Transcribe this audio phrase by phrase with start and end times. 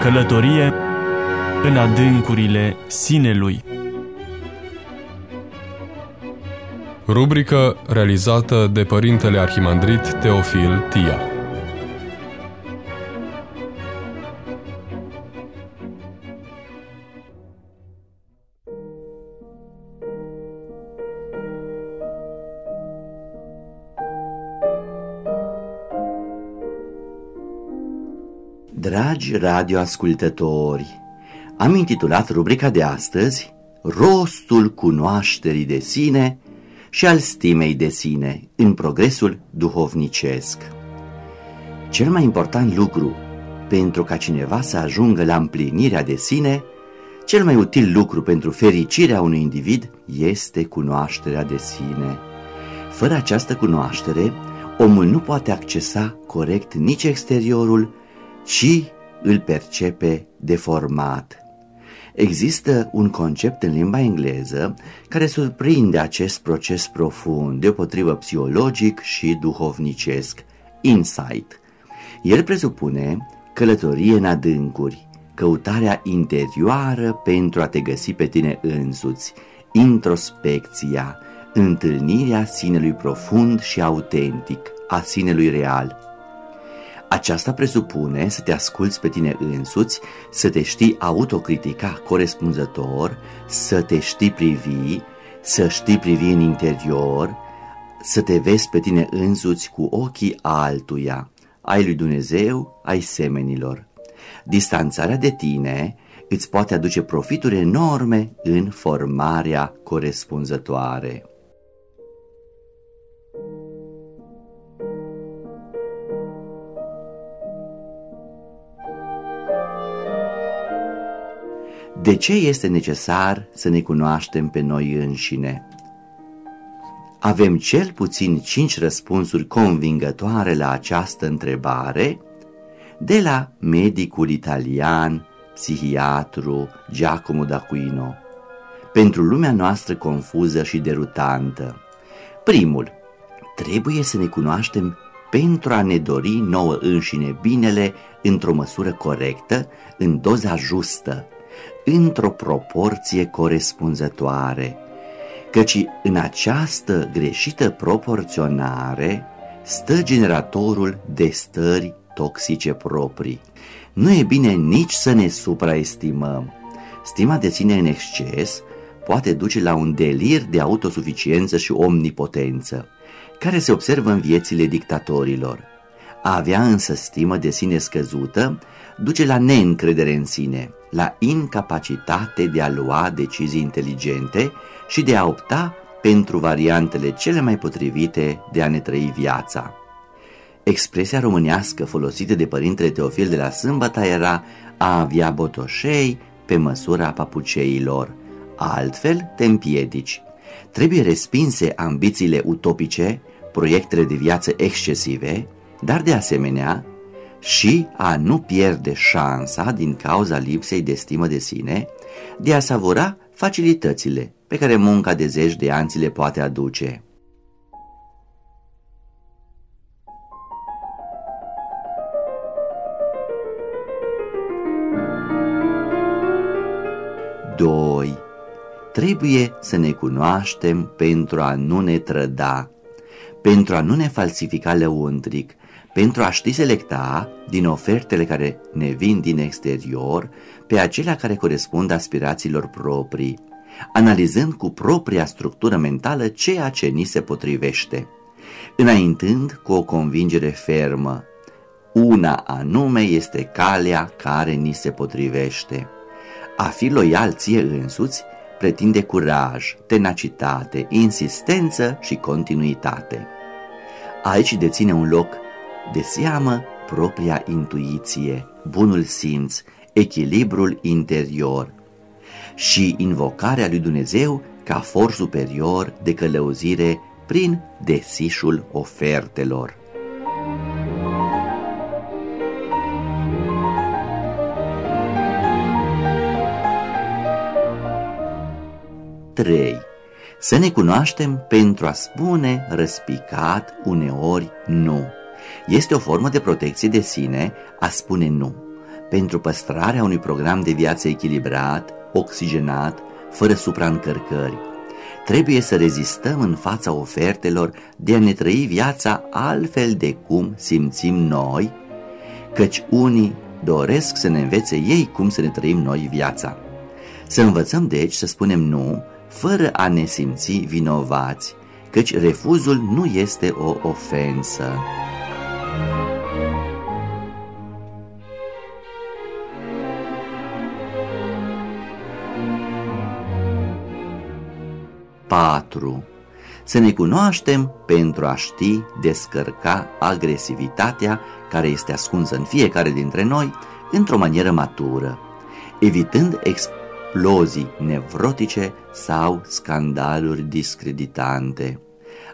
[0.00, 0.72] Călătorie
[1.64, 3.64] în adâncurile sinelui.
[7.06, 11.29] Rubrică realizată de Părintele Arhimandrit Teofil Tia.
[28.80, 31.00] Dragi radioascultători,
[31.56, 33.52] am intitulat rubrica de astăzi
[33.82, 36.38] Rostul cunoașterii de sine
[36.90, 40.58] și al stimei de sine în progresul duhovnicesc.
[41.90, 43.14] Cel mai important lucru
[43.68, 46.62] pentru ca cineva să ajungă la împlinirea de sine,
[47.26, 52.18] cel mai util lucru pentru fericirea unui individ este cunoașterea de sine.
[52.90, 54.32] Fără această cunoaștere,
[54.78, 57.98] omul nu poate accesa corect nici exteriorul,
[58.44, 58.82] ci
[59.22, 61.40] îl percepe deformat.
[62.14, 64.74] Există un concept în limba engleză
[65.08, 70.44] care surprinde acest proces profund, deopotrivă psihologic și duhovnicesc,
[70.80, 71.60] insight.
[72.22, 79.32] El presupune călătorie în adâncuri, căutarea interioară pentru a te găsi pe tine însuți,
[79.72, 81.18] introspecția,
[81.54, 86.09] întâlnirea sinelui profund și autentic, a sinelui real.
[87.12, 94.00] Aceasta presupune să te asculți pe tine însuți, să te știi autocritica corespunzător, să te
[94.00, 95.00] știi privi,
[95.40, 97.36] să știi privi în interior,
[98.02, 103.86] să te vezi pe tine însuți cu ochii altuia, ai lui Dumnezeu, ai semenilor.
[104.44, 105.96] Distanțarea de tine
[106.28, 111.29] îți poate aduce profituri enorme în formarea corespunzătoare.
[122.02, 125.66] De ce este necesar să ne cunoaștem pe noi înșine?
[127.18, 132.20] Avem cel puțin cinci răspunsuri convingătoare la această întrebare
[132.98, 138.14] de la medicul italian, psihiatru Giacomo d'Aquino.
[138.92, 141.76] Pentru lumea noastră confuză și derutantă.
[142.44, 142.90] Primul,
[143.56, 144.96] trebuie să ne cunoaștem
[145.30, 151.26] pentru a ne dori nouă înșine binele într-o măsură corectă, în doza justă,
[151.84, 154.76] într-o proporție corespunzătoare,
[155.50, 159.24] căci în această greșită proporționare
[159.62, 163.40] stă generatorul de stări toxice proprii.
[163.92, 166.52] Nu e bine nici să ne supraestimăm.
[167.04, 168.62] Stima de sine în exces
[169.06, 172.86] poate duce la un delir de autosuficiență și omnipotență,
[173.38, 175.60] care se observă în viețile dictatorilor.
[176.22, 178.58] A avea însă stimă de sine scăzută
[179.02, 184.52] duce la neîncredere în sine, la incapacitate de a lua decizii inteligente
[184.88, 189.74] și de a opta pentru variantele cele mai potrivite de a ne trăi viața.
[190.62, 194.44] Expresia românească folosită de părintele Teofil de la Sâmbăta era
[194.76, 198.12] a avea botoșei pe măsura papuceilor,
[198.56, 200.22] altfel te împiedici.
[200.70, 203.20] Trebuie respinse ambițiile utopice,
[203.52, 205.46] proiectele de viață excesive,
[205.80, 206.84] dar de asemenea
[207.40, 211.86] și a nu pierde șansa din cauza lipsei de stimă de sine
[212.38, 217.02] de a savura facilitățile pe care munca de zeci de ani le poate aduce.
[227.56, 228.18] Doi.
[228.92, 232.70] Trebuie să ne cunoaștem pentru a nu ne trăda,
[233.42, 235.52] pentru a nu ne falsifica lăuntric,
[235.92, 240.30] pentru a ști selecta din ofertele care ne vin din exterior
[240.66, 243.38] pe acelea care corespund aspirațiilor proprii,
[243.92, 248.06] analizând cu propria structură mentală ceea ce ni se potrivește,
[248.76, 251.24] înaintând cu o convingere fermă.
[251.92, 255.88] Una anume este calea care ni se potrivește.
[256.56, 258.22] A fi loial ție însuți
[258.58, 263.26] pretinde curaj, tenacitate, insistență și continuitate.
[264.22, 265.36] Aici deține un loc
[265.92, 269.62] de seamă propria intuiție, bunul simț,
[269.92, 271.72] echilibrul interior
[272.54, 279.76] și invocarea lui Dumnezeu ca for superior de călăuzire prin desișul ofertelor.
[289.32, 289.76] Trei.
[290.40, 295.06] Să ne cunoaștem pentru a spune răspicat uneori nu.
[295.66, 298.54] Este o formă de protecție de sine a spune nu,
[299.10, 302.98] pentru păstrarea unui program de viață echilibrat, oxigenat,
[303.30, 304.58] fără supraîncărcări.
[305.24, 311.14] Trebuie să rezistăm în fața ofertelor de a ne trăi viața altfel de cum simțim
[311.14, 311.72] noi,
[312.54, 313.34] căci unii
[313.64, 316.56] doresc să ne învețe ei cum să ne trăim noi viața.
[317.26, 321.54] Să învățăm deci să spunem nu, fără a ne simți vinovați,
[321.90, 324.78] căci refuzul nu este o ofensă.
[335.70, 336.04] Patru.
[336.64, 341.20] Să ne cunoaștem pentru a ști descărca agresivitatea
[341.50, 343.52] care este ascunsă în fiecare dintre noi
[343.90, 345.18] într-o manieră matură,
[345.80, 351.80] evitând explozii nevrotice sau scandaluri discreditante.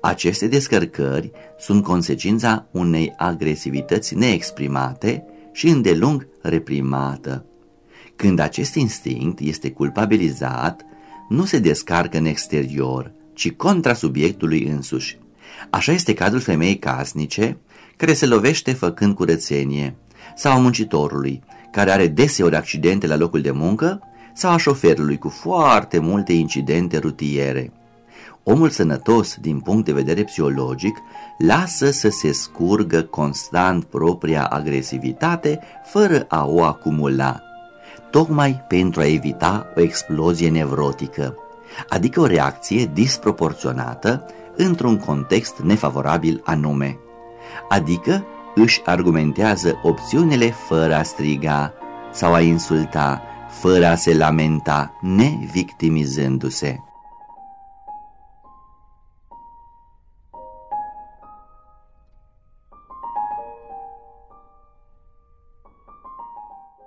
[0.00, 7.44] Aceste descărcări sunt consecința unei agresivități neexprimate și îndelung reprimată.
[8.16, 10.84] Când acest instinct este culpabilizat,
[11.28, 15.18] nu se descarcă în exterior, ci contra subiectului însuși.
[15.70, 17.56] Așa este cazul femeii casnice,
[17.96, 19.94] care se lovește făcând curățenie,
[20.36, 21.42] sau a muncitorului,
[21.72, 24.00] care are deseori accidente la locul de muncă,
[24.34, 27.72] sau a șoferului cu foarte multe incidente rutiere.
[28.42, 30.96] Omul sănătos, din punct de vedere psihologic,
[31.38, 37.40] lasă să se scurgă constant propria agresivitate fără a o acumula,
[38.10, 41.34] tocmai pentru a evita o explozie nevrotică,
[41.88, 44.26] adică o reacție disproporționată
[44.56, 46.98] într-un context nefavorabil anume,
[47.68, 48.24] adică
[48.54, 51.72] își argumentează opțiunile fără a striga
[52.12, 56.80] sau a insulta, fără a se lamenta, nevictimizându-se.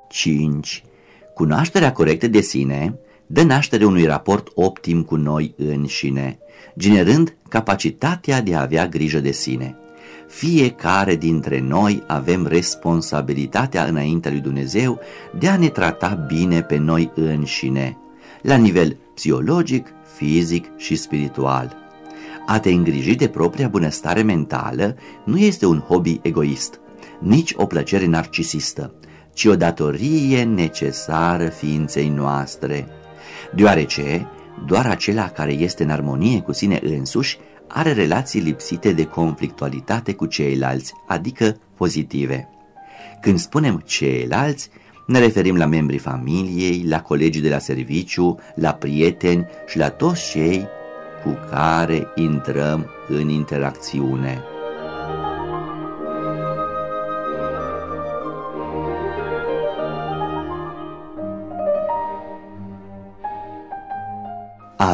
[0.07, 0.83] Cinci.
[1.33, 6.37] Cunoașterea corectă de sine dă naștere unui raport optim cu noi înșine,
[6.77, 9.77] generând capacitatea de a avea grijă de sine.
[10.27, 14.99] Fiecare dintre noi avem responsabilitatea înaintea lui Dumnezeu
[15.39, 17.97] de a ne trata bine pe noi înșine,
[18.41, 21.77] la nivel psihologic, fizic și spiritual.
[22.45, 24.95] A te îngriji de propria bunăstare mentală
[25.25, 26.79] nu este un hobby egoist,
[27.19, 28.93] nici o plăcere narcisistă,
[29.33, 32.87] ci o datorie necesară ființei noastre,
[33.55, 34.27] deoarece
[34.65, 40.25] doar acela care este în armonie cu sine însuși are relații lipsite de conflictualitate cu
[40.25, 42.49] ceilalți, adică pozitive.
[43.21, 44.69] Când spunem ceilalți,
[45.07, 50.29] ne referim la membrii familiei, la colegii de la serviciu, la prieteni și la toți
[50.29, 50.67] cei
[51.23, 54.43] cu care intrăm în interacțiune.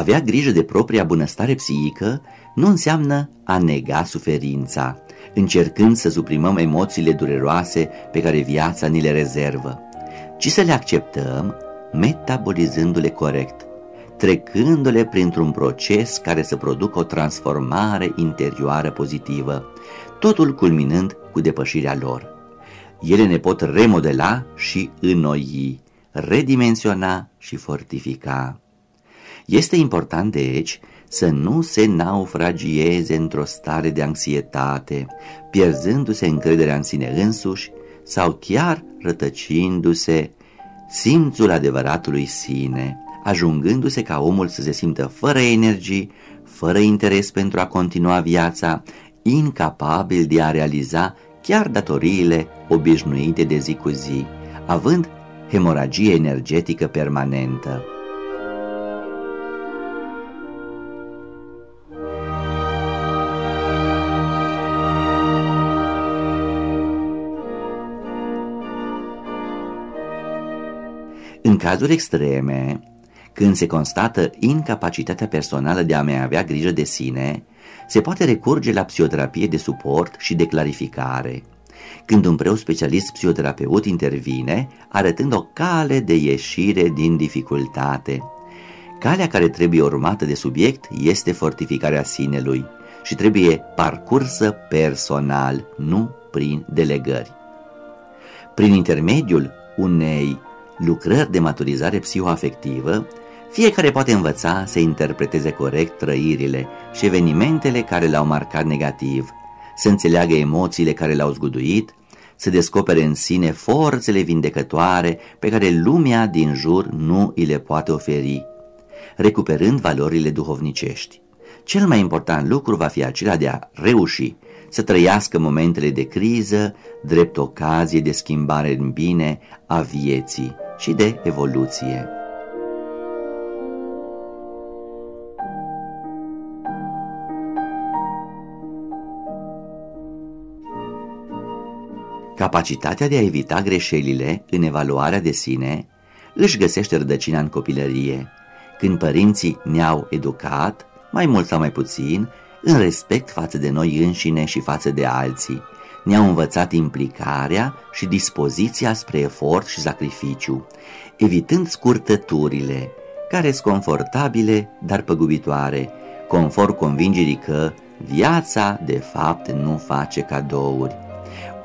[0.00, 2.22] Avea grijă de propria bunăstare psihică
[2.54, 4.96] nu înseamnă a nega suferința,
[5.34, 9.78] încercând să suprimăm emoțiile dureroase pe care viața ni le rezervă,
[10.38, 11.54] ci să le acceptăm
[11.92, 13.66] metabolizându-le corect,
[14.16, 19.64] trecându-le printr-un proces care să producă o transformare interioară pozitivă,
[20.18, 22.28] totul culminând cu depășirea lor.
[23.00, 25.80] Ele ne pot remodela și înnoi,
[26.10, 28.60] redimensiona și fortifica.
[29.46, 35.06] Este important, deci, să nu se naufragieze într-o stare de anxietate,
[35.50, 37.70] pierzându-se încrederea în sine însuși
[38.02, 40.30] sau chiar rătăcindu-se
[40.90, 46.10] simțul adevăratului sine, ajungându-se ca omul să se simtă fără energii,
[46.44, 48.82] fără interes pentru a continua viața,
[49.22, 54.26] incapabil de a realiza chiar datoriile obișnuite de zi cu zi,
[54.66, 55.08] având
[55.50, 57.84] hemoragie energetică permanentă.
[71.50, 72.80] În cazuri extreme,
[73.32, 77.42] când se constată incapacitatea personală de a mai avea grijă de sine,
[77.88, 81.42] se poate recurge la psihoterapie de suport și de clarificare,
[82.04, 88.22] când un preot specialist psihoterapeut intervine, arătând o cale de ieșire din dificultate.
[88.98, 92.64] Calea care trebuie urmată de subiect este fortificarea sinelui
[93.02, 97.30] și trebuie parcursă personal, nu prin delegări.
[98.54, 100.48] Prin intermediul unei
[100.84, 103.06] lucrări de maturizare psihoafectivă,
[103.50, 109.30] fiecare poate învăța să interpreteze corect trăirile și evenimentele care l-au marcat negativ,
[109.76, 111.94] să înțeleagă emoțiile care l-au zguduit,
[112.36, 117.92] să descopere în sine forțele vindecătoare pe care lumea din jur nu îi le poate
[117.92, 118.46] oferi,
[119.16, 121.20] recuperând valorile duhovnicești.
[121.64, 124.34] Cel mai important lucru va fi acela de a reuși
[124.68, 131.20] să trăiască momentele de criză drept ocazie de schimbare în bine a vieții și de
[131.22, 132.08] evoluție.
[142.36, 145.86] Capacitatea de a evita greșelile în evaluarea de sine
[146.34, 148.28] își găsește rădăcina în copilărie,
[148.78, 152.28] când părinții ne-au educat, mai mult sau mai puțin,
[152.62, 155.62] în respect față de noi înșine și față de alții.
[156.04, 160.66] Ne-au învățat implicarea și dispoziția spre efort și sacrificiu,
[161.16, 162.90] evitând scurtăturile,
[163.28, 165.90] care sunt confortabile, dar păgubitoare,
[166.28, 167.72] conform convingerii că
[168.04, 170.94] viața, de fapt, nu face cadouri.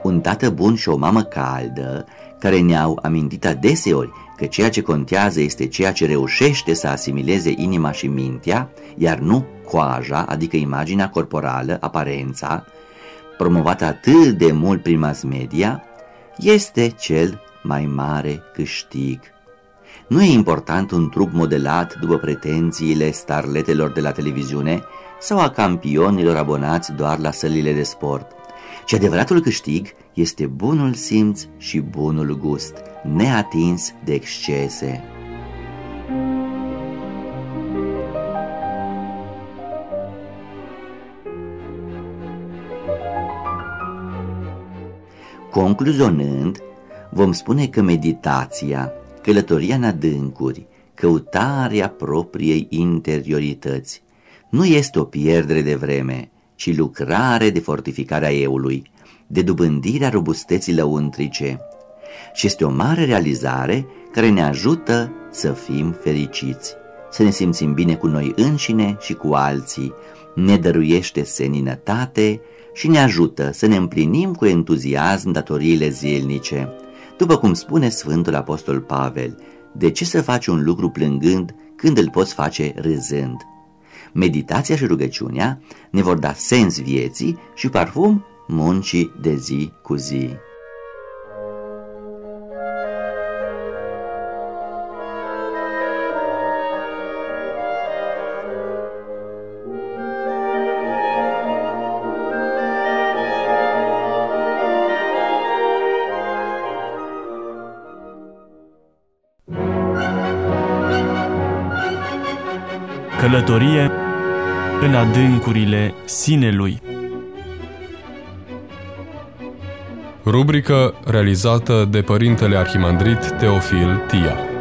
[0.03, 2.05] Un tată bun și o mamă caldă,
[2.39, 7.91] care ne-au amintit adeseori că ceea ce contează este ceea ce reușește să asimileze inima
[7.91, 12.65] și mintea, iar nu coaja, adică imaginea corporală, aparența,
[13.37, 15.83] promovată atât de mult prin mass media,
[16.37, 19.19] este cel mai mare câștig.
[20.07, 24.83] Nu e important un trup modelat după pretențiile starletelor de la televiziune
[25.19, 28.31] sau a campionilor abonați doar la sălile de sport,
[28.85, 32.73] ci adevăratul câștig este bunul simț și bunul gust,
[33.03, 35.14] neatins de excese.
[45.61, 46.61] Concluzionând,
[47.09, 54.01] vom spune că meditația, călătoria în adâncuri, căutarea propriei interiorități,
[54.49, 58.91] nu este o pierdere de vreme, ci lucrare de fortificare a eului,
[59.27, 61.59] de dobândirea robusteții lăuntrice.
[62.33, 66.73] Și este o mare realizare care ne ajută să fim fericiți,
[67.11, 69.93] să ne simțim bine cu noi înșine și cu alții,
[70.33, 72.41] ne dăruiește seninătate
[72.75, 76.69] și ne ajută să ne împlinim cu entuziasm datoriile zilnice.
[77.17, 79.37] După cum spune Sfântul Apostol Pavel,
[79.71, 83.37] de ce să faci un lucru plângând când îl poți face râzând?
[84.13, 90.29] Meditația și rugăciunea ne vor da sens vieții și parfum muncii de zi cu zi.
[113.25, 113.91] Călătorie
[114.81, 116.81] în adâncurile sinelui.
[120.25, 124.54] Rubrică realizată de Părintele Arhimandrit Teofil Tia